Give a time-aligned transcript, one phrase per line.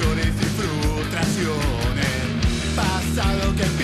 [0.00, 1.60] Traiciones y frustraciones.
[2.74, 3.79] Pasado que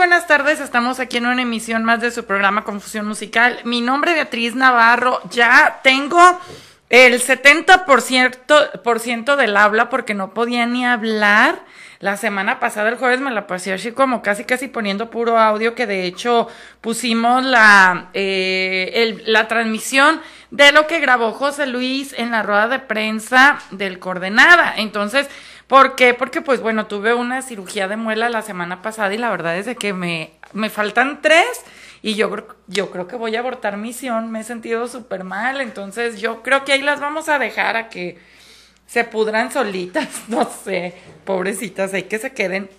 [0.00, 0.60] buenas tardes.
[0.60, 3.60] Estamos aquí en una emisión más de su programa Confusión Musical.
[3.64, 5.20] Mi nombre es Beatriz Navarro.
[5.28, 6.40] Ya tengo
[6.88, 11.66] el 70% por ciento del habla porque no podía ni hablar.
[11.98, 15.74] La semana pasada, el jueves, me la pasé así como casi casi poniendo puro audio,
[15.74, 16.48] que de hecho
[16.80, 22.78] pusimos la, eh, la transmisión de lo que grabó José Luis en la rueda de
[22.78, 24.72] prensa del Coordenada.
[24.78, 25.28] Entonces,
[25.70, 26.12] ¿por qué?
[26.12, 29.64] Porque pues bueno, tuve una cirugía de muela la semana pasada y la verdad es
[29.66, 31.46] de que me, me faltan tres
[32.02, 35.60] y yo, creo- yo creo que voy a abortar misión, me he sentido súper mal,
[35.62, 38.18] entonces yo creo que ahí las vamos a dejar a que
[38.86, 40.94] se pudran solitas, no sé,
[41.24, 42.70] pobrecitas, hay que se queden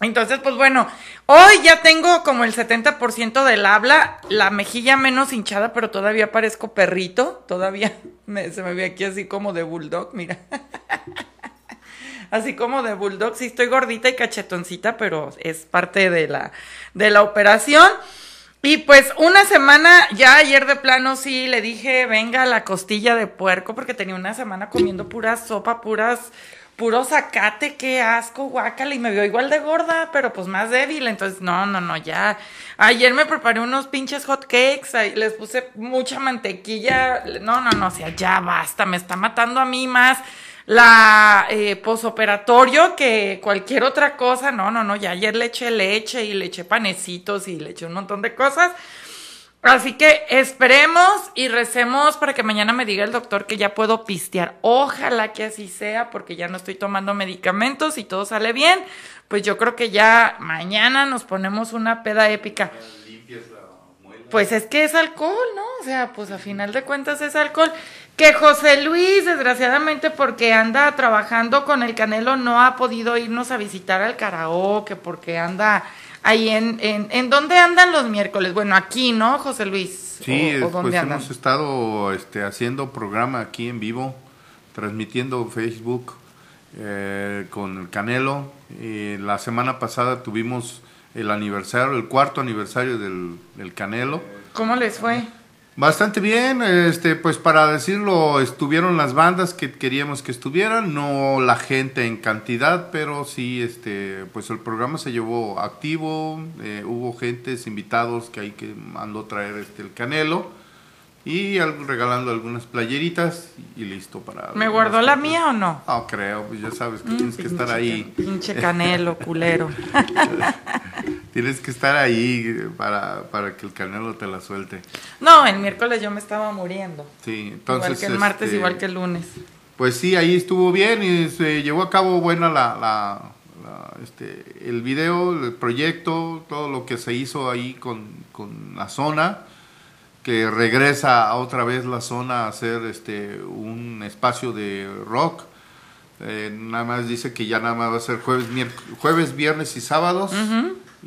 [0.00, 0.88] Entonces, pues bueno,
[1.26, 6.74] hoy ya tengo como el 70% del habla, la mejilla menos hinchada, pero todavía parezco
[6.74, 7.92] perrito, todavía
[8.26, 10.38] me- se me ve aquí así como de bulldog, mira.
[12.30, 16.52] Así como de bulldog, sí estoy gordita y cachetoncita, pero es parte de la,
[16.94, 17.88] de la operación.
[18.60, 23.28] Y pues una semana, ya ayer de plano sí le dije, venga la costilla de
[23.28, 26.32] puerco, porque tenía una semana comiendo pura sopa, puras,
[26.74, 31.06] puro zacate, qué asco, guácala, y me vio igual de gorda, pero pues más débil,
[31.06, 32.36] entonces no, no, no, ya.
[32.78, 37.90] Ayer me preparé unos pinches hot cakes, les puse mucha mantequilla, no, no, no, o
[37.92, 40.18] sea, ya basta, me está matando a mí más
[40.68, 44.52] la eh, posoperatorio que cualquier otra cosa.
[44.52, 47.86] No, no, no, ya ayer le eché leche y le eché panecitos y le eché
[47.86, 48.72] un montón de cosas.
[49.62, 54.04] Así que esperemos y recemos para que mañana me diga el doctor que ya puedo
[54.04, 54.58] pistear.
[54.60, 58.78] Ojalá que así sea, porque ya no estoy tomando medicamentos y todo sale bien.
[59.28, 62.70] Pues yo creo que ya mañana nos ponemos una peda épica.
[64.30, 65.64] Pues es que es alcohol, ¿no?
[65.80, 67.72] O sea, pues a final de cuentas es alcohol.
[68.18, 73.56] Que José Luis, desgraciadamente, porque anda trabajando con el Canelo, no ha podido irnos a
[73.56, 75.84] visitar al karaoke, porque anda
[76.24, 76.78] ahí en...
[76.82, 78.52] ¿En, ¿en dónde andan los miércoles?
[78.54, 80.18] Bueno, aquí, ¿no, José Luis?
[80.24, 81.12] Sí, ¿O- o pues andan?
[81.12, 84.16] hemos estado este, haciendo programa aquí en vivo,
[84.74, 86.14] transmitiendo Facebook
[86.76, 88.50] eh, con el Canelo.
[88.80, 90.82] Eh, la semana pasada tuvimos
[91.14, 94.20] el aniversario, el cuarto aniversario del, del Canelo.
[94.54, 95.22] ¿Cómo les fue?
[95.78, 101.54] Bastante bien, este, pues para decirlo, estuvieron las bandas que queríamos que estuvieran, no la
[101.54, 107.68] gente en cantidad, pero sí, este, pues el programa se llevó activo, eh, hubo gentes,
[107.68, 110.50] invitados que hay que mandó traer este el Canelo
[111.30, 114.52] y al- regalando algunas playeritas y listo para.
[114.54, 115.82] ¿Me guardó la mía o no?
[115.86, 118.12] No creo, pues ya sabes que tienes que estar ahí.
[118.16, 119.68] Pinche Canelo, culero.
[121.32, 124.80] Tienes que estar ahí para, para que el Canelo te la suelte.
[125.20, 127.06] No, el miércoles yo me estaba muriendo.
[127.24, 127.90] Sí, entonces.
[127.90, 129.26] igual que el martes, este, igual que el lunes.
[129.76, 133.22] Pues sí, ahí estuvo bien y se llevó a cabo buena la, la-
[133.62, 138.88] la, este, el video, el proyecto, todo lo que se hizo ahí con, con la
[138.88, 139.40] zona,
[140.28, 145.44] que regresa otra vez la zona a ser este, un espacio de rock.
[146.20, 148.44] Eh, nada más dice que ya nada más va a ser jueves,
[148.98, 150.32] jueves viernes y sábados.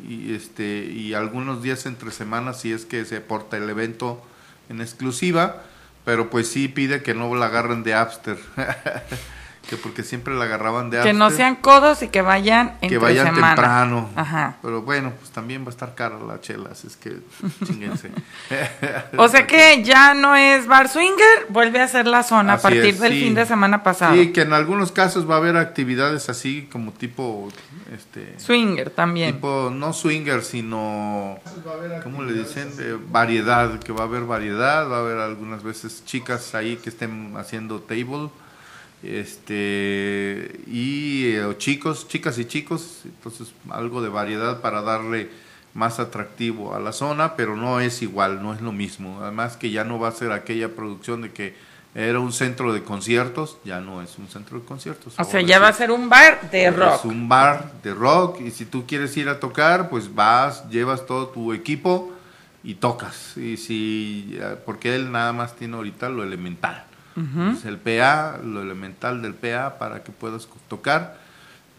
[0.04, 4.20] Y este y algunos días entre semanas si es que se porta el evento
[4.68, 5.62] en exclusiva.
[6.04, 8.38] Pero pues sí pide que no la agarren de Apster
[9.68, 12.88] que porque siempre la agarraban de Que Apster no sean codos y que vayan entre
[12.88, 13.54] que vayan semana.
[13.54, 14.56] temprano Ajá.
[14.60, 17.18] pero bueno pues también va a estar cara la chela así es que
[17.64, 18.10] chinguense
[19.16, 22.86] O sea que ya no es bar swinger, vuelve a ser la zona a partir
[22.86, 23.20] es, del sí.
[23.24, 24.14] fin de semana pasado.
[24.14, 27.48] sí que en algunos casos va a haber actividades así como tipo
[27.94, 29.34] este Swinger también.
[29.34, 31.38] Tipo, no swinger, sino,
[32.02, 32.74] ¿cómo le dicen?
[32.76, 36.88] De variedad, que va a haber variedad, va a haber algunas veces chicas ahí que
[36.88, 38.30] estén haciendo table,
[39.02, 45.28] este, y eh, chicos, chicas y chicos, entonces algo de variedad para darle
[45.74, 49.20] más atractivo a la zona, pero no es igual, no es lo mismo.
[49.22, 51.54] Además que ya no va a ser aquella producción de que
[51.94, 55.14] era un centro de conciertos, ya no es un centro de conciertos.
[55.18, 56.94] O sea, ya va a ser un bar de rock.
[57.00, 61.06] es un bar de rock y si tú quieres ir a tocar, pues vas, llevas
[61.06, 62.12] todo tu equipo
[62.62, 63.36] y tocas.
[63.36, 66.86] Y si, porque él nada más tiene ahorita lo elemental.
[67.16, 71.16] El PA, lo elemental del PA para que puedas tocar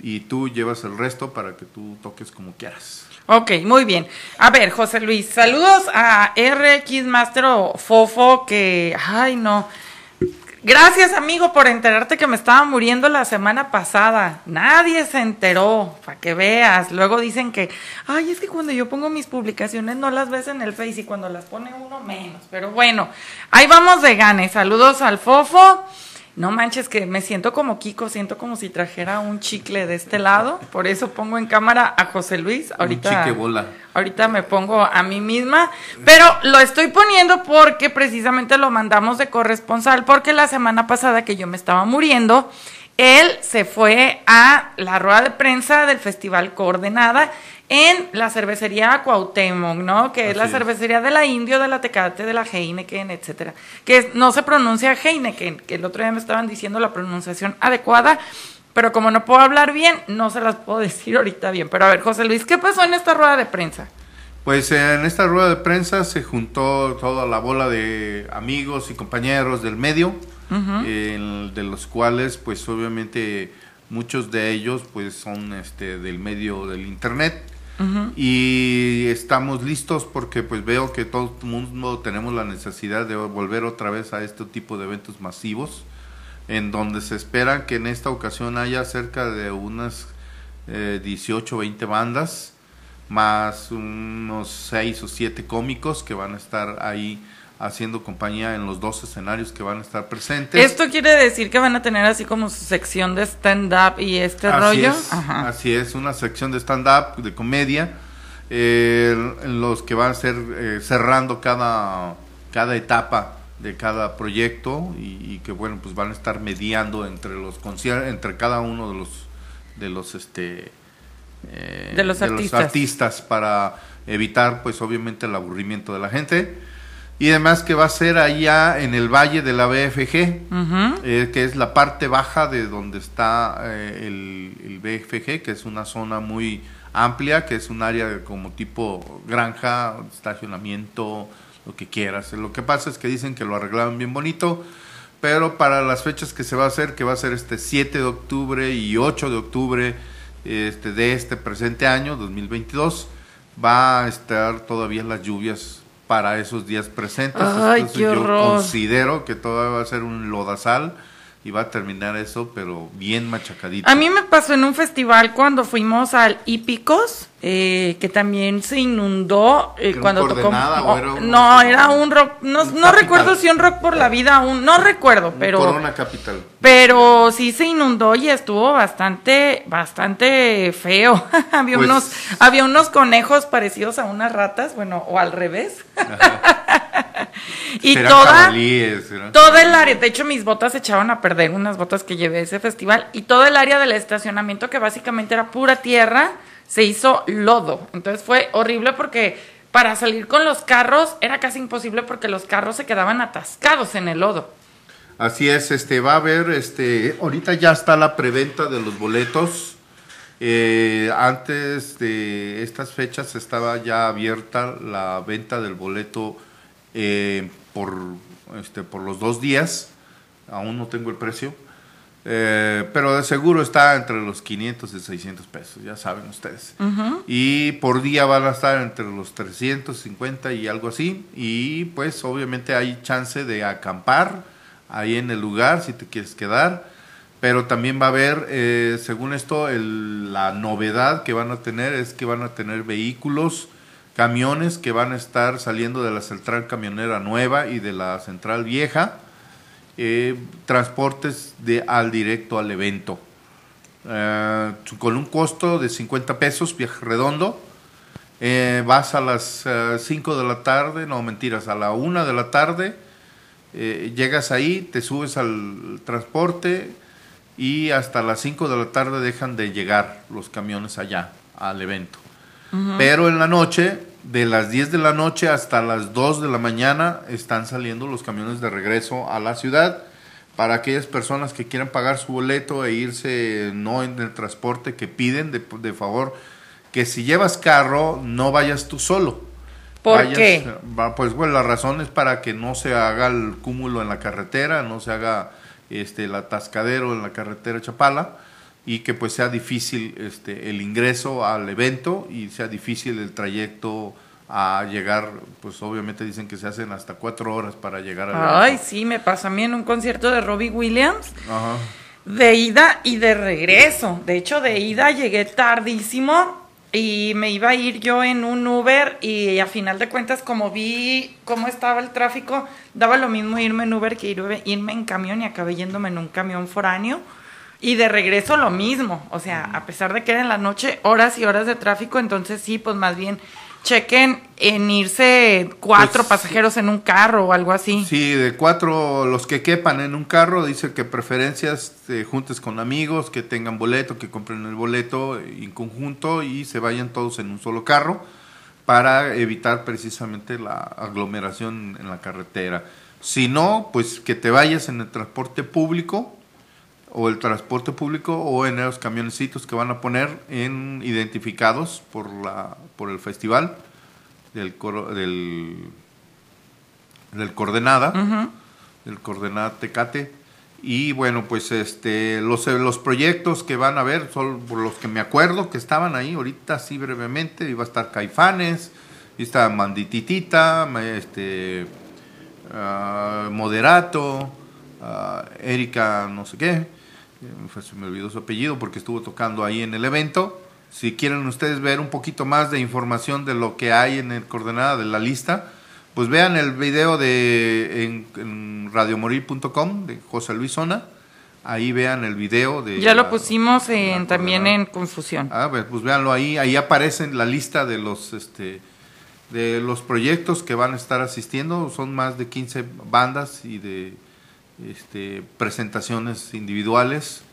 [0.02, 3.06] y tú llevas el resto para que tú toques como quieras.
[3.26, 4.06] Ok, muy bien.
[4.38, 9.68] A ver, José Luis, saludos a RX Master o Fofo que, ay no.
[10.66, 14.40] Gracias amigo por enterarte que me estaba muriendo la semana pasada.
[14.46, 16.90] Nadie se enteró, para que veas.
[16.94, 17.70] Luego dicen que,
[18.08, 21.04] ay, es que cuando yo pongo mis publicaciones no las ves en el Face y
[21.04, 22.42] cuando las pone uno menos.
[22.50, 23.10] Pero bueno,
[23.52, 24.48] ahí vamos de gane.
[24.48, 25.84] Saludos al Fofo.
[26.36, 30.18] No manches que me siento como Kiko, siento como si trajera un chicle de este
[30.18, 30.60] lado.
[30.72, 32.74] Por eso pongo en cámara a José Luis.
[32.80, 33.66] Ahorita, Un bola.
[33.94, 35.70] ahorita me pongo a mí misma.
[36.04, 40.06] Pero lo estoy poniendo porque precisamente lo mandamos de corresponsal.
[40.06, 42.52] Porque la semana pasada que yo me estaba muriendo,
[42.98, 47.32] él se fue a la rueda de prensa del Festival Coordenada
[47.76, 50.14] en la cervecería Cuauhtémoc, ¿no?
[50.14, 50.52] Que es la es.
[50.52, 53.56] cervecería de la Indio, de la Tecate, de la Heineken, etcétera.
[53.84, 58.20] Que no se pronuncia Heineken, que el otro día me estaban diciendo la pronunciación adecuada,
[58.74, 61.68] pero como no puedo hablar bien, no se las puedo decir ahorita bien.
[61.70, 63.88] Pero a ver, José Luis, ¿qué pasó en esta rueda de prensa?
[64.44, 69.64] Pues en esta rueda de prensa se juntó toda la bola de amigos y compañeros
[69.64, 70.14] del medio,
[70.52, 73.52] el- de los cuales pues obviamente
[73.90, 77.44] Muchos de ellos pues son este del medio del internet
[78.16, 83.64] y estamos listos porque pues veo que todo el mundo tenemos la necesidad de volver
[83.64, 85.84] otra vez a este tipo de eventos masivos
[86.48, 90.08] en donde se espera que en esta ocasión haya cerca de unas
[90.68, 92.54] eh, 18 20 bandas
[93.10, 97.22] más unos 6 o 7 cómicos que van a estar ahí
[97.60, 100.64] haciendo compañía en los dos escenarios que van a estar presentes.
[100.64, 104.48] Esto quiere decir que van a tener así como su sección de stand-up y este
[104.48, 104.92] así rollo.
[104.92, 105.48] Es, Ajá.
[105.48, 107.94] Así es, una sección de stand-up, de comedia,
[108.50, 112.16] eh, en los que van a ser eh, cerrando cada,
[112.52, 117.34] cada etapa de cada proyecto y, y, que bueno pues van a estar mediando entre
[117.34, 119.10] los conciertos entre cada uno de los
[119.78, 120.72] de los este
[121.50, 122.60] eh, de, los, de artistas.
[122.60, 126.58] los artistas para evitar pues obviamente el aburrimiento de la gente
[127.20, 131.00] y además que va a ser allá en el valle de la BFG, uh -huh.
[131.04, 135.66] eh, que es la parte baja de donde está eh, el, el, BFG, que es
[135.66, 141.30] una zona muy amplia, que es un área como tipo granja, estacionamiento,
[141.66, 142.34] lo que quieras.
[142.34, 144.64] Lo que pasa es que dicen que lo arreglaron bien bonito,
[145.22, 148.00] pero para las fechas que se va a hacer, que va a ser este 7
[148.00, 149.96] de octubre y 8 de octubre
[150.44, 153.08] este, de este presente año, 2022,
[153.64, 157.42] va a estar todavía las lluvias para esos días presentes.
[157.42, 158.48] Ay, Entonces, qué yo horror.
[158.56, 160.94] considero que todavía va a ser un lodazal
[161.46, 163.90] y va a terminar eso, pero bien machacadito.
[163.90, 168.80] A mí me pasó en un festival cuando fuimos al Hípicos, eh, que también se
[168.80, 170.48] inundó eh, cuando tocó.
[170.48, 174.08] Oh, era un, no, era un rock, no, no recuerdo si un rock por la
[174.08, 175.60] vida, un, no recuerdo, pero.
[175.60, 176.42] Corona Capital.
[176.62, 181.26] Pero sí se inundó y estuvo bastante, bastante feo.
[181.52, 185.84] había Pues- unos, había unos conejos parecidos a unas ratas, bueno, o al revés.
[187.82, 191.52] y toda, jabalíes, serán- todo el área, de hecho mis botas se echaron a perder,
[191.52, 195.34] unas botas que llevé a ese festival, y todo el área del estacionamiento, que básicamente
[195.34, 196.32] era pura tierra,
[196.68, 197.88] se hizo lodo.
[197.94, 199.38] Entonces fue horrible porque
[199.72, 204.08] para salir con los carros era casi imposible porque los carros se quedaban atascados en
[204.08, 204.54] el lodo.
[205.18, 209.76] Así es, este va a haber, este, ahorita ya está la preventa de los boletos.
[210.40, 216.36] Eh, antes de estas fechas estaba ya abierta la venta del boleto
[216.94, 217.94] eh, por,
[218.60, 219.90] este, por los dos días.
[220.52, 221.54] Aún no tengo el precio.
[222.26, 226.74] Eh, pero de seguro está entre los 500 y 600 pesos, ya saben ustedes.
[227.28, 231.26] Y por día van a estar entre los 350 y algo así.
[231.36, 234.44] Y pues obviamente hay chance de acampar
[234.88, 236.90] ahí en el lugar si te quieres quedar.
[237.42, 241.92] Pero también va a haber, eh, según esto, el- la novedad que van a tener
[241.92, 243.68] es que van a tener vehículos,
[244.16, 248.64] camiones que van a estar saliendo de la central camionera nueva y de la central
[248.64, 249.20] vieja
[249.96, 253.20] eh, transportes de al directo al evento.
[254.10, 257.62] Eh, con un costo de 50 pesos, viaje redondo.
[258.42, 259.66] Eh, vas a las
[260.00, 262.96] 5 de la tarde, no mentiras, a la 1 de la tarde.
[263.74, 266.92] llegas ahí, te subes al transporte
[267.58, 272.23] y hasta las 5 de la tarde dejan de llegar los camiones allá al evento.
[272.98, 276.58] Pero en la noche, de las 10 de la noche hasta las 2 de la
[276.58, 280.04] mañana, están saliendo los camiones de regreso a la ciudad
[280.56, 285.08] para aquellas personas que quieran pagar su boleto e irse no en el transporte que
[285.08, 286.34] piden de, de favor
[286.92, 289.42] que si llevas carro no vayas tú solo.
[290.04, 290.74] ¿Por Vayas, qué?
[291.16, 294.84] Pues bueno, la razón es para que no se haga el cúmulo en la carretera,
[294.84, 295.52] no se haga
[295.90, 298.38] este el atascadero en la carretera Chapala
[298.86, 304.14] y que pues sea difícil este el ingreso al evento y sea difícil el trayecto
[304.50, 308.72] a llegar, pues obviamente dicen que se hacen hasta cuatro horas para llegar al Ay,
[308.74, 308.84] evento.
[308.88, 311.32] sí, me pasó a mí en un concierto de Robbie Williams.
[311.50, 311.78] Ajá.
[312.26, 314.22] De ida y de regreso.
[314.26, 316.62] De hecho, de ida llegué tardísimo
[316.92, 320.70] y me iba a ir yo en un Uber y a final de cuentas, como
[320.72, 325.04] vi cómo estaba el tráfico, daba lo mismo irme en Uber que ir- irme en
[325.06, 327.20] camión y acabé yéndome en un camión foráneo.
[327.84, 329.22] Y de regreso lo mismo.
[329.30, 332.18] O sea, a pesar de que era en la noche, horas y horas de tráfico,
[332.18, 333.40] entonces sí, pues más bien
[333.84, 338.06] chequen en irse cuatro Pues, pasajeros en un carro o algo así.
[338.06, 342.80] Sí, de cuatro, los que quepan en un carro, dice que preferencias te juntes con
[342.80, 347.52] amigos, que tengan boleto, que compren el boleto en conjunto y se vayan todos en
[347.52, 348.24] un solo carro
[348.86, 352.86] para evitar precisamente la aglomeración en la carretera.
[353.20, 356.38] Si no, pues que te vayas en el transporte público
[357.16, 362.28] o el transporte público o en los camionecitos que van a poner en identificados por
[362.44, 363.78] la por el festival
[364.54, 365.78] del coro- del
[367.32, 368.50] del coordenada
[369.06, 370.32] del coordenada Tecate.
[370.86, 375.08] Y bueno, pues este, los, los proyectos que van a ver son por los que
[375.08, 377.70] me acuerdo que estaban ahí ahorita, así brevemente.
[377.70, 378.92] Iba a estar Caifanes,
[379.38, 381.88] y está Mandititita, este,
[382.74, 384.52] ah, Moderato,
[385.02, 386.88] ah, Erika no sé qué,
[387.82, 390.60] se me olvidó su apellido porque estuvo tocando ahí en el evento.
[390.92, 394.44] Si quieren ustedes ver un poquito más de información de lo que hay en el
[394.46, 395.72] coordenada de la lista,
[396.14, 401.06] pues vean el video de en, en radiomorir.com de José Luis Zona.
[401.66, 403.00] Ahí vean el video de...
[403.00, 405.50] Ya lo la- pusimos en, también en confusión.
[405.52, 408.82] Ah, pues, pues véanlo ahí, ahí aparece la lista de los este
[409.50, 414.14] de los proyectos que van a estar asistiendo, son más de 15 bandas y de
[414.88, 417.44] este presentaciones individuales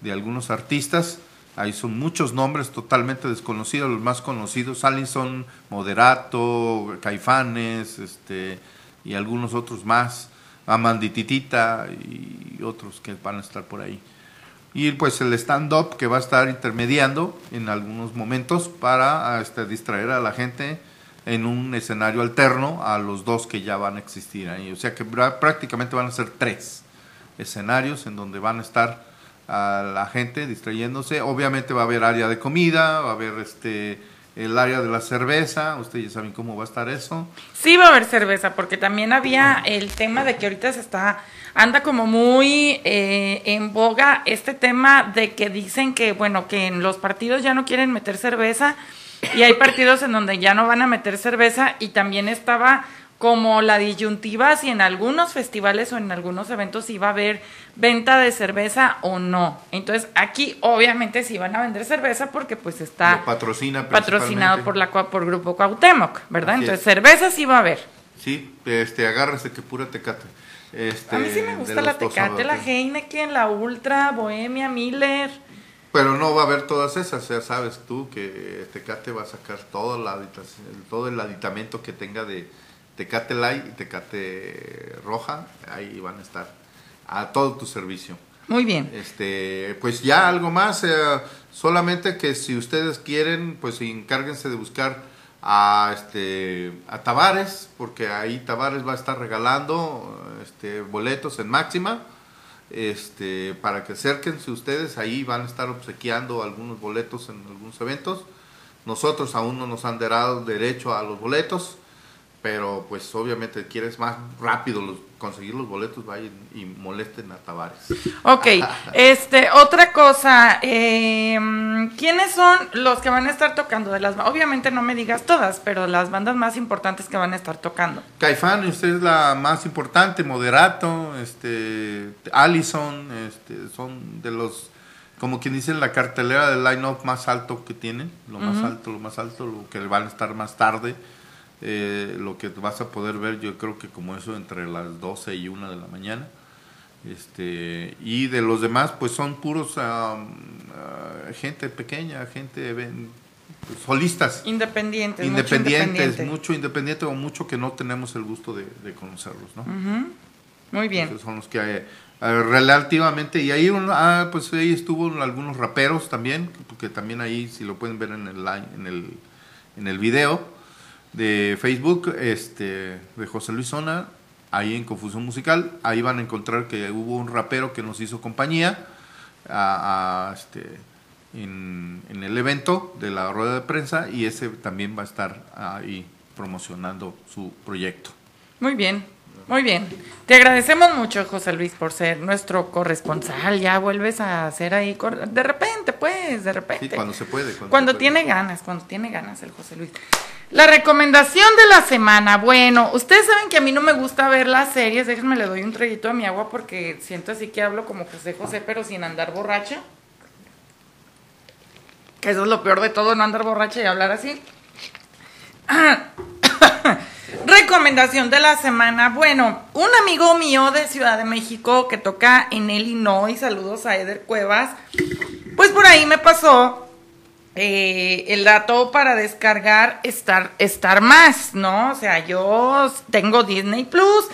[0.00, 1.18] de algunos artistas.
[1.56, 8.58] Ahí son muchos nombres totalmente desconocidos, los más conocidos, Allison, Moderato, Caifanes, este
[9.04, 10.28] y algunos otros más,
[10.66, 14.00] Amandititita y otros que van a estar por ahí.
[14.72, 20.10] Y pues el stand-up que va a estar intermediando en algunos momentos para este, distraer
[20.10, 20.80] a la gente
[21.26, 24.72] en un escenario alterno a los dos que ya van a existir ahí.
[24.72, 26.82] O sea que prácticamente van a ser tres
[27.38, 29.04] escenarios en donde van a estar
[29.48, 31.20] a la gente distrayéndose.
[31.20, 33.98] Obviamente va a haber área de comida, va a haber este
[34.36, 37.26] el área de la cerveza, ustedes ya saben cómo va a estar eso.
[37.52, 41.18] Sí va a haber cerveza, porque también había el tema de que ahorita se está,
[41.52, 46.80] anda como muy eh, en boga este tema de que dicen que, bueno, que en
[46.80, 48.76] los partidos ya no quieren meter cerveza
[49.34, 52.84] y hay partidos en donde ya no van a meter cerveza y también estaba
[53.18, 57.42] como la disyuntiva si en algunos festivales o en algunos eventos iba a haber
[57.76, 59.60] venta de cerveza o no.
[59.72, 64.90] Entonces aquí obviamente sí van a vender cerveza porque pues está patrocina patrocinado por la
[64.90, 66.54] por Grupo Cuauhtémoc, ¿verdad?
[66.54, 66.92] Así Entonces es.
[66.94, 67.80] cerveza sí va a haber.
[68.18, 70.24] Sí, este, agárrese que pura tecate.
[70.72, 72.56] Este, A mí sí me gusta la Tecate, la.
[72.56, 75.30] Heineken, la Ultra, Bohemia, Miller.
[75.92, 79.58] Pero no va a haber todas esas, ya sabes tú que Tecate va a sacar
[79.72, 80.20] todo, la
[80.88, 82.48] todo el aditamento que tenga de
[82.96, 86.52] Tecate Light y Tecate Roja, ahí van a estar
[87.08, 88.16] a todo tu servicio.
[88.46, 88.90] Muy bien.
[88.92, 90.90] Este, pues ya algo más, eh,
[91.52, 95.02] solamente que si ustedes quieren, pues encárguense de buscar
[95.42, 102.02] a este a Tavares, porque ahí Tavares va a estar regalando este boletos en máxima.
[102.70, 108.24] Este, para que acérquense ustedes, ahí van a estar obsequiando algunos boletos en algunos eventos.
[108.86, 111.76] Nosotros aún no nos han dado derecho a los boletos,
[112.42, 117.78] pero pues obviamente quieres más rápido los- conseguir los boletos, vayan y molesten a Tavares.
[118.22, 118.46] Ok,
[118.94, 121.38] este, otra cosa, eh,
[121.98, 125.60] ¿quiénes son los que van a estar tocando de las Obviamente no me digas todas,
[125.62, 128.02] pero las bandas más importantes que van a estar tocando.
[128.18, 134.70] Caifán, usted es la más importante, Moderato, este, Allison, este, son de los,
[135.18, 138.98] como quien dice, la cartelera del line-up más alto que tienen, lo más alto, lo
[138.98, 140.94] más alto, lo que van a estar más tarde,
[141.62, 145.34] eh, lo que vas a poder ver yo creo que como eso entre las 12
[145.36, 146.26] y 1 de la mañana.
[147.08, 150.18] Este, y de los demás, pues son puros ah,
[151.40, 153.08] gente pequeña, gente ven-
[153.86, 155.24] solistas Independientes.
[155.26, 156.24] mucho independientes, independiente.
[156.24, 159.64] mucho independiente o mucho que no tenemos el gusto de, de conocerlos, ¿no?
[160.72, 161.18] Muy bien.
[161.18, 161.84] Son los que
[162.20, 167.64] relativamente y ahí un- ah, pues ahí estuvo algunos raperos también, porque también ahí si
[167.64, 169.10] lo pueden ver en el en el
[169.78, 170.40] en el video
[171.12, 174.08] de Facebook este de José Luis Zona,
[174.50, 178.20] ahí en Confusión Musical, ahí van a encontrar que hubo un rapero que nos hizo
[178.20, 178.86] compañía
[179.48, 180.78] a, este
[181.34, 185.44] en, en el evento de la rueda de prensa y ese también va a estar
[185.54, 188.10] ahí promocionando su proyecto.
[188.60, 189.04] Muy bien,
[189.50, 189.86] muy bien.
[190.26, 193.58] Te agradecemos mucho, José Luis, por ser nuestro corresponsal.
[193.60, 196.88] Ya vuelves a hacer ahí, cor- de repente, pues, de repente.
[196.88, 197.52] Sí, cuando se puede.
[197.52, 198.10] Cuando, Cuando se puede.
[198.12, 199.90] tiene ganas, cuando tiene ganas el José Luis.
[200.52, 202.36] La recomendación de la semana.
[202.38, 205.06] Bueno, ustedes saben que a mí no me gusta ver las series.
[205.08, 208.34] Déjenme le doy un traguito a mi agua porque siento así que hablo como José
[208.34, 209.78] José, pero sin andar borracha.
[212.20, 214.40] Que eso es lo peor de todo, no andar borracha y hablar así.
[217.46, 219.10] Recomendación de la semana.
[219.10, 224.22] Bueno, un amigo mío de Ciudad de México que toca en Illinois, saludos a Eder
[224.22, 224.70] Cuevas,
[225.56, 226.88] pues por ahí me pasó
[227.54, 231.92] eh, el dato para descargar Star, Star Más, ¿no?
[231.92, 234.26] O sea, yo tengo Disney Plus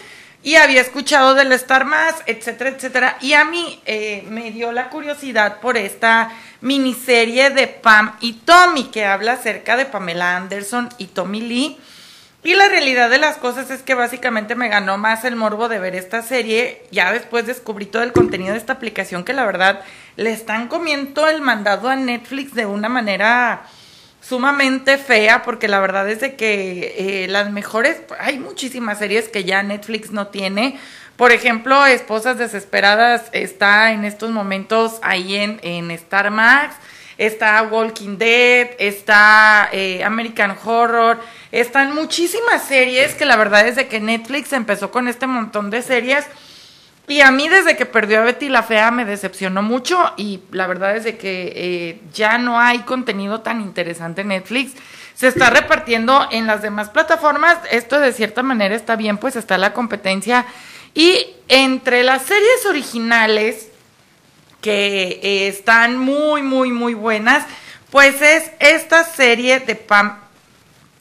[0.42, 3.18] y había escuchado del Star Más, etcétera, etcétera.
[3.20, 6.30] Y a mí eh, me dio la curiosidad por esta
[6.60, 11.78] miniserie de Pam y Tommy, que habla acerca de Pamela Anderson y Tommy Lee.
[12.46, 15.80] Y la realidad de las cosas es que básicamente me ganó más el morbo de
[15.80, 16.80] ver esta serie.
[16.92, 19.80] Ya después descubrí todo el contenido de esta aplicación que la verdad
[20.14, 23.64] le están comiendo el mandado a Netflix de una manera
[24.20, 29.42] sumamente fea porque la verdad es de que eh, las mejores, hay muchísimas series que
[29.42, 30.78] ya Netflix no tiene.
[31.16, 36.76] Por ejemplo, Esposas Desesperadas está en estos momentos ahí en, en Star Max
[37.18, 41.20] está Walking Dead, está eh, American Horror,
[41.52, 45.82] están muchísimas series que la verdad es de que Netflix empezó con este montón de
[45.82, 46.26] series.
[47.08, 50.66] Y a mí desde que perdió a Betty la Fea me decepcionó mucho y la
[50.66, 54.72] verdad es de que eh, ya no hay contenido tan interesante en Netflix.
[55.14, 57.58] Se está repartiendo en las demás plataformas.
[57.70, 60.46] Esto de cierta manera está bien, pues está la competencia.
[60.94, 63.68] Y entre las series originales
[64.66, 67.46] que eh, están muy, muy, muy buenas,
[67.92, 70.18] pues es esta serie de Pam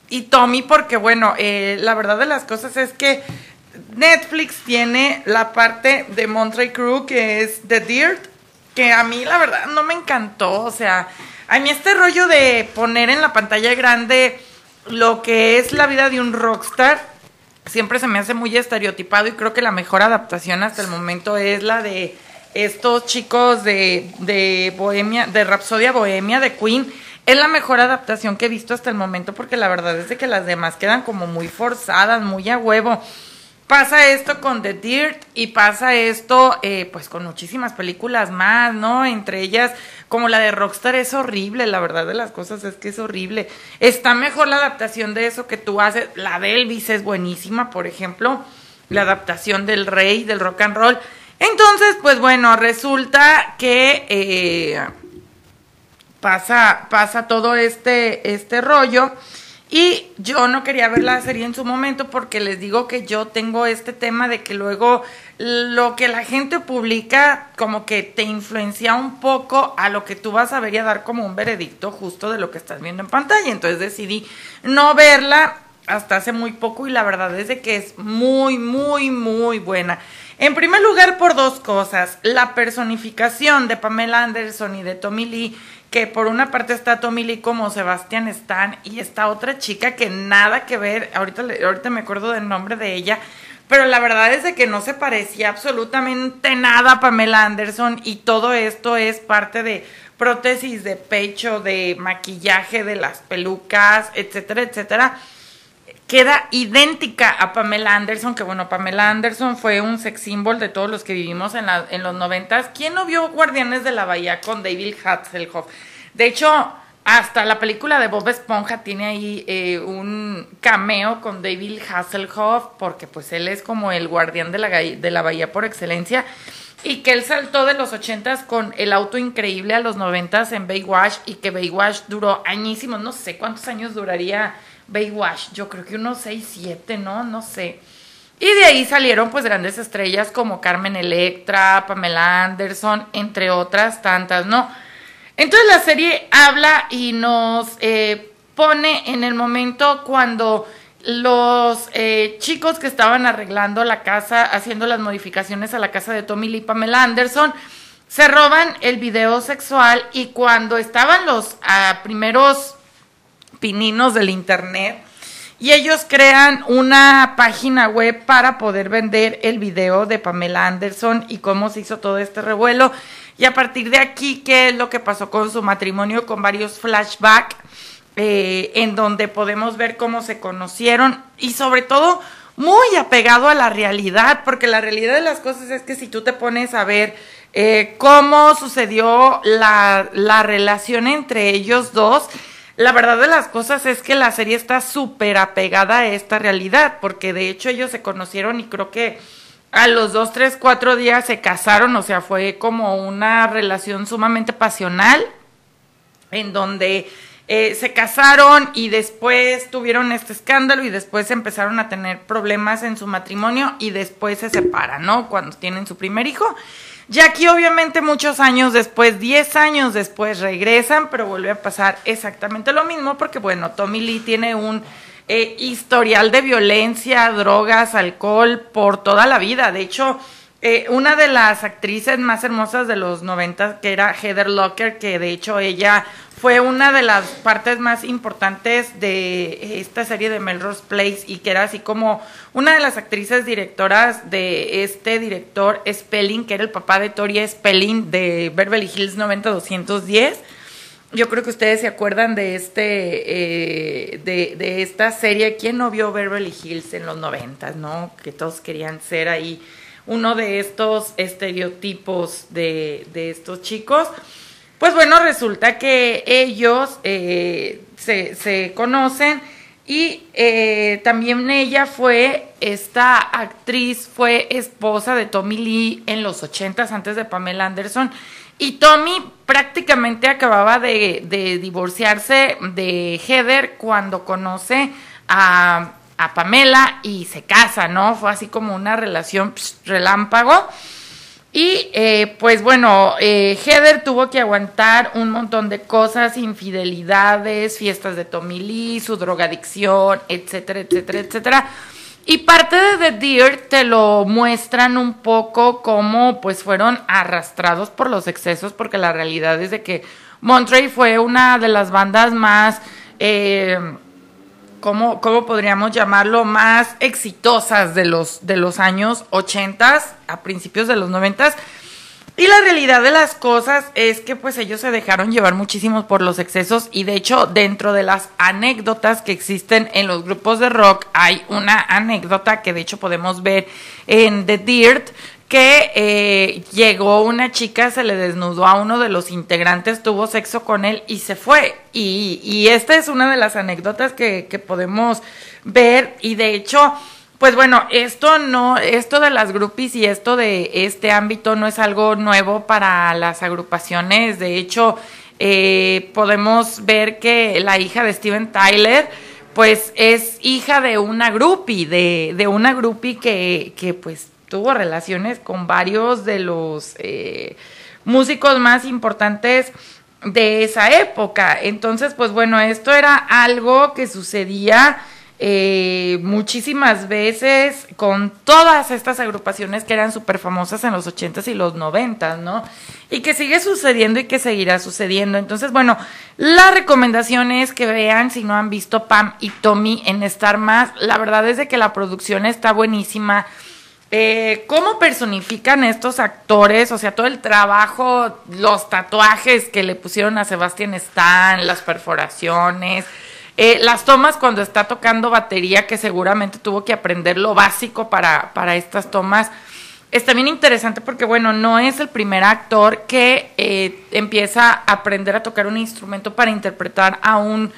[0.07, 3.23] y Tommy, porque bueno, eh, la verdad de las cosas es que
[3.95, 8.27] Netflix tiene la parte de Monterey Crew que es The Dirt,
[8.75, 11.07] que a mí la verdad no me encantó, o sea,
[11.47, 14.39] a mí este rollo de poner en la pantalla grande
[14.85, 17.01] lo que es la vida de un rockstar,
[17.65, 21.35] siempre se me hace muy estereotipado y creo que la mejor adaptación hasta el momento
[21.35, 22.15] es la de
[22.55, 26.91] estos chicos de, de Bohemia, de Rapsodia Bohemia, de Queen,
[27.25, 30.17] es la mejor adaptación que he visto hasta el momento porque la verdad es de
[30.17, 33.01] que las demás quedan como muy forzadas, muy a huevo.
[33.67, 39.05] Pasa esto con The Dirt y pasa esto eh, pues con muchísimas películas más, ¿no?
[39.05, 39.71] Entre ellas
[40.07, 43.49] como la de Rockstar es horrible, la verdad de las cosas es que es horrible.
[43.79, 47.87] Está mejor la adaptación de eso que tú haces, la de Elvis es buenísima, por
[47.87, 48.43] ejemplo,
[48.89, 50.99] la adaptación del rey, del rock and roll.
[51.39, 54.79] Entonces, pues bueno, resulta que eh,
[56.19, 59.11] pasa, pasa todo este, este rollo.
[59.69, 63.27] Y yo no quería ver la serie en su momento porque les digo que yo
[63.27, 65.03] tengo este tema de que luego
[65.37, 70.31] lo que la gente publica como que te influencia un poco a lo que tú
[70.31, 73.01] vas a ver y a dar como un veredicto justo de lo que estás viendo
[73.03, 73.51] en pantalla.
[73.51, 74.25] Entonces decidí
[74.63, 79.11] no verla hasta hace muy poco y la verdad es de que es muy, muy,
[79.11, 79.99] muy buena.
[80.37, 82.17] En primer lugar, por dos cosas.
[82.21, 85.57] La personificación de Pamela Anderson y de Tommy Lee,
[85.91, 90.09] que por una parte está Tommy Lee como Sebastian Stan y esta otra chica que
[90.09, 93.17] nada que ver, ahorita, ahorita me acuerdo del nombre de ella,
[93.69, 98.17] pero la verdad es de que no se parecía absolutamente nada a Pamela Anderson y
[98.17, 99.85] todo esto es parte de
[100.17, 105.17] prótesis de pecho, de maquillaje, de las pelucas, etcétera, etcétera
[106.07, 110.89] queda idéntica a Pamela Anderson, que bueno, Pamela Anderson fue un sex symbol de todos
[110.89, 112.69] los que vivimos en, la, en los noventas.
[112.75, 115.67] ¿Quién no vio Guardianes de la Bahía con David Hasselhoff?
[116.13, 121.81] De hecho, hasta la película de Bob Esponja tiene ahí eh, un cameo con David
[121.89, 126.23] Hasselhoff, porque pues él es como el guardián de la, de la bahía por excelencia.
[126.83, 130.67] Y que él saltó de los ochentas con el auto increíble a los noventas en
[130.67, 134.53] Baywatch y que Baywatch duró añísimos, no sé cuántos años duraría
[134.87, 137.23] Baywatch, yo creo que unos 6, 7, ¿no?
[137.23, 137.79] No sé.
[138.39, 144.45] Y de ahí salieron pues grandes estrellas como Carmen Electra, Pamela Anderson, entre otras tantas,
[144.45, 144.69] ¿no?
[145.37, 150.67] Entonces la serie habla y nos eh, pone en el momento cuando
[151.05, 156.23] los eh, chicos que estaban arreglando la casa, haciendo las modificaciones a la casa de
[156.23, 157.53] Tommy Lee y Pamela Anderson,
[158.07, 161.57] se roban el video sexual y cuando estaban los
[162.03, 162.74] primeros
[163.65, 164.95] pininos del internet
[165.59, 171.39] y ellos crean una página web para poder vender el video de Pamela Anderson y
[171.39, 172.91] cómo se hizo todo este revuelo.
[173.39, 176.79] Y a partir de aquí, qué es lo que pasó con su matrimonio, con varios
[176.79, 177.55] flashbacks,
[178.17, 182.21] eh, en donde podemos ver cómo se conocieron y sobre todo
[182.57, 186.21] muy apegado a la realidad, porque la realidad de las cosas es que si tú
[186.21, 187.15] te pones a ver
[187.53, 192.29] eh, cómo sucedió la, la relación entre ellos dos,
[192.77, 196.97] la verdad de las cosas es que la serie está súper apegada a esta realidad,
[196.99, 199.17] porque de hecho ellos se conocieron y creo que
[199.71, 204.53] a los dos, tres, cuatro días se casaron, o sea, fue como una relación sumamente
[204.53, 205.25] pasional,
[206.31, 207.09] en donde
[207.47, 212.97] eh, se casaron y después tuvieron este escándalo y después empezaron a tener problemas en
[212.97, 215.29] su matrimonio y después se separan, ¿no?
[215.29, 216.55] Cuando tienen su primer hijo.
[217.07, 222.73] Y aquí obviamente muchos años después, 10 años después regresan, pero vuelve a pasar exactamente
[222.73, 224.81] lo mismo porque bueno, Tommy Lee tiene un
[225.27, 229.71] eh, historial de violencia, drogas, alcohol por toda la vida.
[229.71, 230.19] De hecho,
[230.67, 235.19] eh, una de las actrices más hermosas de los 90 que era Heather Locker, que
[235.19, 236.07] de hecho ella
[236.41, 241.51] fue una de las partes más importantes de esta serie de Melrose Place y que
[241.51, 242.19] era así como
[242.53, 247.47] una de las actrices directoras de este director Spelling, que era el papá de Tori
[247.47, 250.39] Spelling de Beverly Hills 90210.
[251.13, 255.57] Yo creo que ustedes se acuerdan de este eh, de, de, esta serie.
[255.57, 258.09] ¿Quién no vio Beverly Hills en los 90, no?
[258.23, 259.61] Que todos querían ser ahí
[260.07, 264.07] uno de estos estereotipos de, de estos chicos.
[264.77, 269.41] Pues bueno, resulta que ellos eh, se, se, conocen
[269.87, 276.91] y eh, también ella fue, esta actriz fue esposa de Tommy Lee en los ochentas
[276.91, 278.11] antes de Pamela Anderson.
[278.57, 284.91] Y Tommy prácticamente acababa de, de divorciarse de Heather cuando conoce
[285.27, 288.15] a, a, Pamela y se casa, ¿no?
[288.15, 289.53] Fue así como una relación
[289.85, 290.67] relámpago.
[291.51, 298.17] Y eh, pues bueno, eh, Heather tuvo que aguantar un montón de cosas, infidelidades, fiestas
[298.17, 301.69] de Tommy Lee, su drogadicción, etcétera, etcétera, etcétera.
[302.25, 308.09] Y parte de The Dirt te lo muestran un poco como pues fueron arrastrados por
[308.09, 310.03] los excesos, porque la realidad es de que
[310.41, 312.81] Monterey fue una de las bandas más...
[313.19, 313.79] Eh,
[314.85, 316.45] ¿cómo, ¿cómo, podríamos llamarlo?
[316.45, 321.55] Más exitosas de los, de los años 80 a principios de los 90
[322.37, 326.21] y la realidad de las cosas es que pues ellos se dejaron llevar muchísimo por
[326.21, 330.69] los excesos y de hecho dentro de las anécdotas que existen en los grupos de
[330.69, 333.67] rock hay una anécdota que de hecho podemos ver
[334.05, 335.09] en The Dirt
[335.55, 340.65] que eh, llegó una chica, se le desnudó a uno de los integrantes, tuvo sexo
[340.65, 341.77] con él y se fue.
[341.93, 345.21] Y, esta es una de las anécdotas que, podemos
[345.63, 346.93] ver y de hecho,
[347.37, 351.79] pues bueno, esto no, esto de las groupies y esto de este ámbito no es
[351.79, 354.39] algo nuevo para las agrupaciones.
[354.39, 354.97] De hecho,
[355.39, 359.07] eh, podemos ver que la hija de Steven Tyler,
[359.53, 365.39] pues es hija de una groupie, de, de una groupie que, que pues tuvo relaciones
[365.39, 367.55] con varios de los eh,
[368.03, 369.71] músicos más importantes
[370.23, 371.57] de esa época.
[371.61, 374.97] Entonces, pues bueno, esto era algo que sucedía
[375.37, 381.53] eh, muchísimas veces con todas estas agrupaciones que eran súper famosas en los 80s y
[381.53, 382.63] los 90s, ¿no?
[383.09, 385.37] Y que sigue sucediendo y que seguirá sucediendo.
[385.37, 385.97] Entonces, bueno,
[386.37, 390.91] la recomendación es que vean si no han visto Pam y Tommy en Star Más.
[391.01, 393.45] La verdad es de que la producción está buenísima.
[394.11, 396.91] Eh, ¿Cómo personifican estos actores?
[396.91, 403.05] O sea, todo el trabajo, los tatuajes que le pusieron a Sebastián Stan, las perforaciones,
[403.57, 408.53] eh, las tomas cuando está tocando batería, que seguramente tuvo que aprender lo básico para,
[408.53, 409.49] para estas tomas.
[410.11, 415.35] Está bien interesante porque, bueno, no es el primer actor que eh, empieza a aprender
[415.35, 417.73] a tocar un instrumento para interpretar a un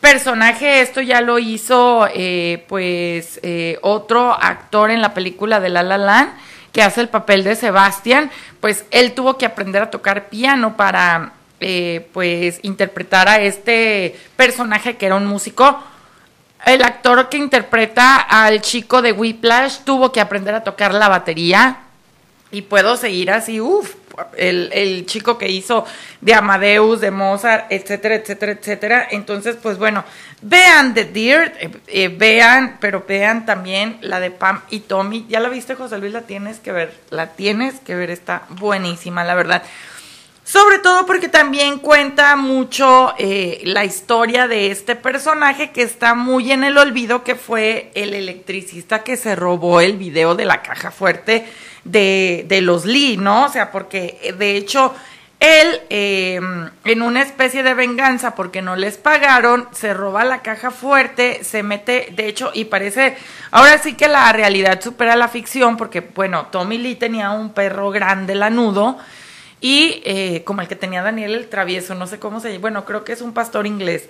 [0.00, 5.82] personaje, esto ya lo hizo eh, pues eh, otro actor en la película de La
[5.82, 6.32] La Land,
[6.72, 8.30] que hace el papel de Sebastián,
[8.60, 14.96] pues él tuvo que aprender a tocar piano para eh, pues interpretar a este personaje
[14.96, 15.82] que era un músico.
[16.66, 21.85] El actor que interpreta al chico de Whiplash tuvo que aprender a tocar la batería.
[22.52, 23.94] Y puedo seguir así, uff,
[24.36, 25.84] el, el, chico que hizo
[26.20, 29.08] de Amadeus, de Mozart, etcétera, etcétera, etcétera.
[29.10, 30.04] Entonces, pues bueno,
[30.42, 35.26] vean The Dirt, eh, eh, vean, pero vean también la de Pam y Tommy.
[35.28, 36.12] ¿Ya la viste, José Luis?
[36.12, 39.62] La tienes que ver, la tienes que ver, está buenísima, la verdad.
[40.44, 46.52] Sobre todo porque también cuenta mucho eh, la historia de este personaje que está muy
[46.52, 50.92] en el olvido, que fue el electricista que se robó el video de la caja
[50.92, 51.46] fuerte
[51.86, 53.46] de, de los Lee, ¿no?
[53.46, 54.94] O sea, porque eh, de hecho
[55.38, 56.40] él, eh,
[56.84, 61.62] en una especie de venganza porque no les pagaron, se roba la caja fuerte, se
[61.62, 63.16] mete, de hecho, y parece,
[63.50, 67.90] ahora sí que la realidad supera la ficción porque, bueno, Tommy Lee tenía un perro
[67.90, 68.98] grande lanudo
[69.60, 72.84] y eh, como el que tenía Daniel el travieso, no sé cómo se llama, bueno,
[72.86, 74.08] creo que es un pastor inglés.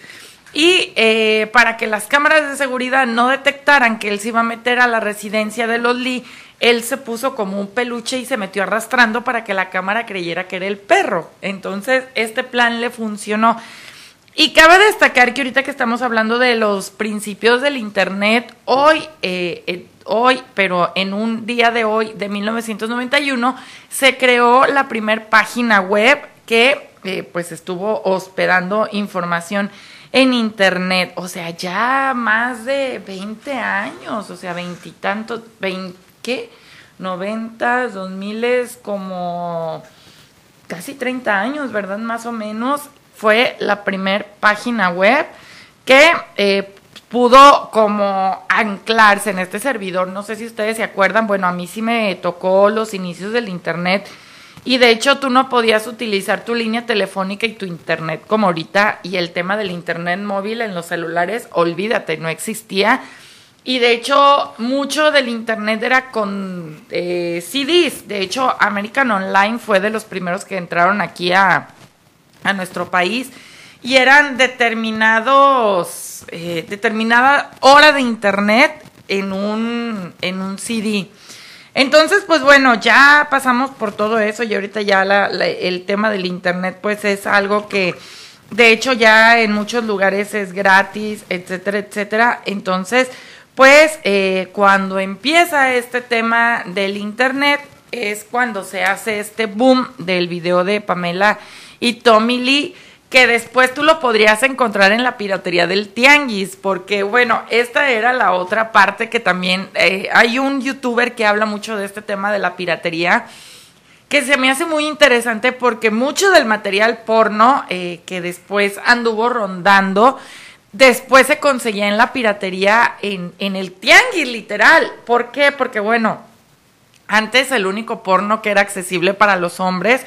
[0.53, 4.45] Y eh, para que las cámaras de seguridad no detectaran que él se iba a
[4.45, 6.25] meter a la residencia de los Lee,
[6.61, 10.49] él se puso como un peluche y se metió arrastrando para que la cámara creyera
[10.49, 11.31] que era el perro.
[11.42, 13.61] Entonces, este plan le funcionó.
[14.35, 19.64] Y cabe destacar que ahorita que estamos hablando de los principios del Internet, hoy, eh,
[19.66, 23.57] eh, hoy, pero en un día de hoy, de 1991,
[23.88, 29.71] se creó la primer página web que eh, pues estuvo hospedando información
[30.12, 31.12] en Internet.
[31.16, 36.51] O sea, ya más de 20 años, o sea, veintitantos, 20 ¿qué?
[36.99, 39.85] 90, 2000 es como
[40.67, 41.99] casi 30 años, ¿verdad?
[41.99, 42.83] Más o menos.
[43.15, 45.25] Fue la primer página web
[45.85, 46.75] que eh,
[47.09, 50.09] pudo como anclarse en este servidor.
[50.09, 53.49] No sé si ustedes se acuerdan, bueno, a mí sí me tocó los inicios del
[53.49, 54.07] Internet
[54.65, 58.99] y de hecho tú no podías utilizar tu línea telefónica y tu Internet como ahorita
[59.05, 63.03] y el tema del Internet móvil en los celulares, olvídate, no existía.
[63.69, 68.07] Y de hecho, mucho del internet era con eh, CDs.
[68.07, 71.67] De hecho, American Online fue de los primeros que entraron aquí a,
[72.45, 73.29] a nuestro país.
[73.83, 81.09] Y eran determinados, eh, determinada hora de internet en un, en un CD.
[81.75, 86.25] Entonces, pues bueno, ya pasamos por todo eso y ahorita ya la, el tema del
[86.27, 87.97] internet pues es algo que
[88.53, 92.43] de hecho ya en muchos lugares es gratis, etcétera, etcétera.
[92.47, 93.11] Entonces,
[93.57, 100.29] pues eh, cuando empieza este tema del Internet es cuando se hace este boom del
[100.29, 101.38] video de Pamela
[101.81, 102.75] y Tommy Lee
[103.09, 108.12] que después tú lo podrías encontrar en la piratería del tianguis, porque bueno, esta era
[108.12, 112.33] la otra parte que también eh, hay un youtuber que habla mucho de este tema
[112.33, 113.27] de la piratería,
[114.09, 119.29] que se me hace muy interesante porque mucho del material porno eh, que después anduvo
[119.29, 120.19] rondando,
[120.77, 124.91] después se conseguía en la piratería en, en el tianguis, literal.
[125.05, 125.53] ¿Por qué?
[125.53, 126.21] Porque bueno,
[127.09, 130.03] antes el único porno que era accesible para los hombres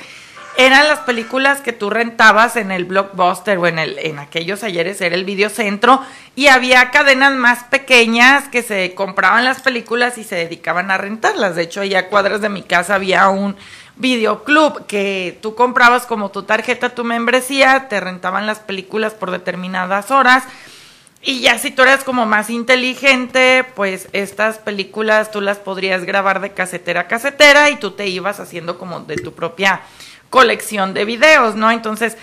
[0.57, 4.99] eran las películas que tú rentabas en el blockbuster o en el en aquellos ayeres
[4.99, 6.01] era el videocentro
[6.35, 11.55] y había cadenas más pequeñas que se compraban las películas y se dedicaban a rentarlas.
[11.55, 13.55] De hecho, allá a cuadras de mi casa había un
[13.99, 20.09] videoclub que tú comprabas como tu tarjeta, tu membresía, te rentaban las películas por determinadas
[20.09, 20.45] horas.
[21.21, 26.39] Y ya si tú eras como más inteligente, pues estas películas tú las podrías grabar
[26.39, 29.81] de casetera a casetera y tú te ibas haciendo como de tu propia
[30.29, 31.69] colección de videos, ¿no?
[31.71, 32.15] Entonces,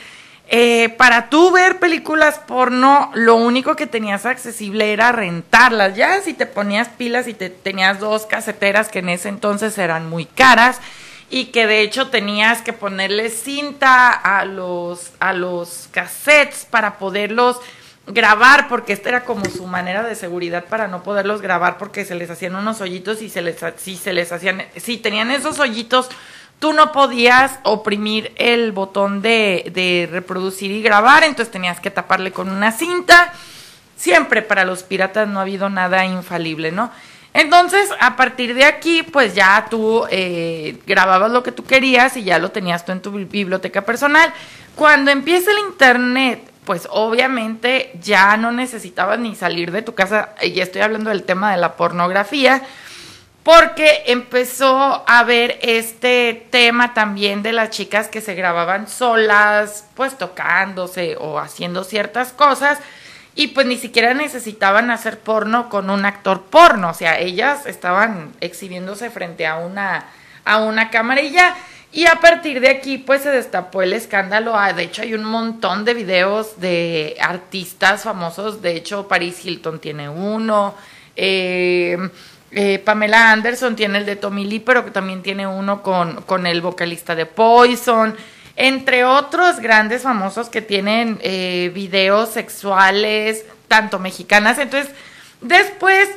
[0.48, 5.94] eh, para tú ver películas porno, lo único que tenías accesible era rentarlas.
[5.94, 10.08] Ya si te ponías pilas y te tenías dos caseteras que en ese entonces eran
[10.08, 10.80] muy caras
[11.28, 17.60] y que de hecho tenías que ponerle cinta a los a los cassettes para poderlos
[18.06, 22.14] grabar porque esta era como su manera de seguridad para no poderlos grabar porque se
[22.14, 26.08] les hacían unos hoyitos y se les si se les hacían si tenían esos hoyitos
[26.60, 32.32] tú no podías oprimir el botón de, de reproducir y grabar entonces tenías que taparle
[32.32, 33.32] con una cinta.
[33.96, 36.90] Siempre para los piratas no ha habido nada infalible no
[37.37, 42.25] entonces, a partir de aquí, pues ya tú eh, grababas lo que tú querías y
[42.25, 44.33] ya lo tenías tú en tu biblioteca personal.
[44.75, 50.61] Cuando empieza el Internet, pues obviamente ya no necesitabas ni salir de tu casa, y
[50.61, 52.62] estoy hablando del tema de la pornografía,
[53.42, 60.18] porque empezó a haber este tema también de las chicas que se grababan solas, pues
[60.18, 62.81] tocándose o haciendo ciertas cosas
[63.37, 68.33] y pues ni siquiera necesitaban hacer porno con un actor porno, o sea, ellas estaban
[68.40, 70.07] exhibiéndose frente a una
[70.46, 71.55] a una camarilla
[71.92, 75.25] y a partir de aquí pues se destapó el escándalo, ah, de hecho hay un
[75.25, 80.75] montón de videos de artistas famosos, de hecho Paris Hilton tiene uno,
[81.14, 81.99] eh,
[82.53, 86.46] eh, Pamela Anderson tiene el de Tommy Lee, pero que también tiene uno con, con
[86.46, 88.16] el vocalista de Poison
[88.56, 94.58] entre otros grandes famosos que tienen eh, videos sexuales, tanto mexicanas.
[94.58, 94.92] Entonces,
[95.40, 96.08] después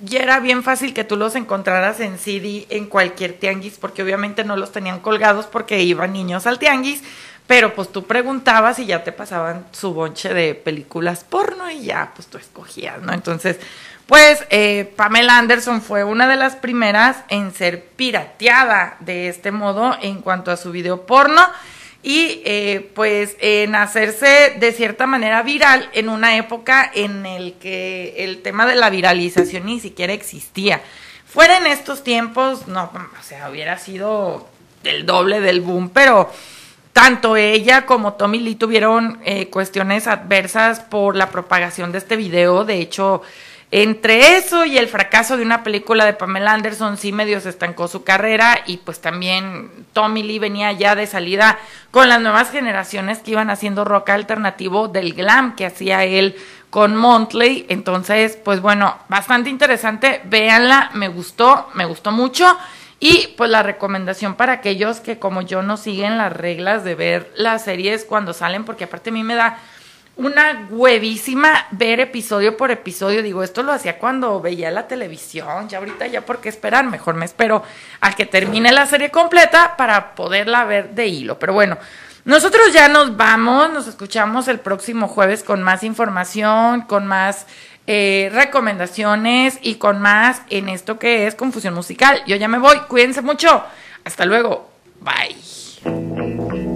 [0.00, 4.44] ya era bien fácil que tú los encontraras en CD en cualquier tianguis, porque obviamente
[4.44, 7.02] no los tenían colgados porque iban niños al tianguis,
[7.46, 12.12] pero pues tú preguntabas y ya te pasaban su bonche de películas porno y ya
[12.14, 13.12] pues tú escogías, ¿no?
[13.12, 13.58] Entonces,
[14.06, 19.96] pues eh, Pamela Anderson fue una de las primeras en ser pirateada de este modo
[20.00, 21.42] en cuanto a su video porno
[22.02, 28.14] y eh, pues en hacerse de cierta manera viral en una época en el que
[28.18, 30.80] el tema de la viralización ni siquiera existía.
[31.26, 34.48] Fuera en estos tiempos, no, o sea, hubiera sido
[34.84, 36.30] el doble del boom, pero
[36.92, 42.64] tanto ella como Tommy Lee tuvieron eh, cuestiones adversas por la propagación de este video.
[42.64, 43.22] De hecho,
[43.82, 47.88] entre eso y el fracaso de una película de Pamela Anderson, sí medio se estancó
[47.88, 51.58] su carrera y pues también Tommy Lee venía ya de salida
[51.90, 56.36] con las nuevas generaciones que iban haciendo rock alternativo del glam que hacía él
[56.70, 57.66] con Montley.
[57.68, 62.56] Entonces, pues bueno, bastante interesante, véanla, me gustó, me gustó mucho.
[62.98, 67.30] Y pues la recomendación para aquellos que como yo no siguen las reglas de ver
[67.36, 69.58] las series cuando salen, porque aparte a mí me da
[70.16, 73.22] una huevísima ver episodio por episodio.
[73.22, 75.68] Digo, esto lo hacía cuando veía la televisión.
[75.68, 77.62] Ya ahorita ya por qué esperar, mejor me espero
[78.00, 81.38] a que termine la serie completa para poderla ver de hilo.
[81.38, 81.76] Pero bueno,
[82.24, 87.46] nosotros ya nos vamos, nos escuchamos el próximo jueves con más información, con más
[87.86, 92.22] eh, recomendaciones y con más en esto que es confusión musical.
[92.26, 93.62] Yo ya me voy, cuídense mucho.
[94.04, 94.70] Hasta luego.
[95.00, 96.75] Bye.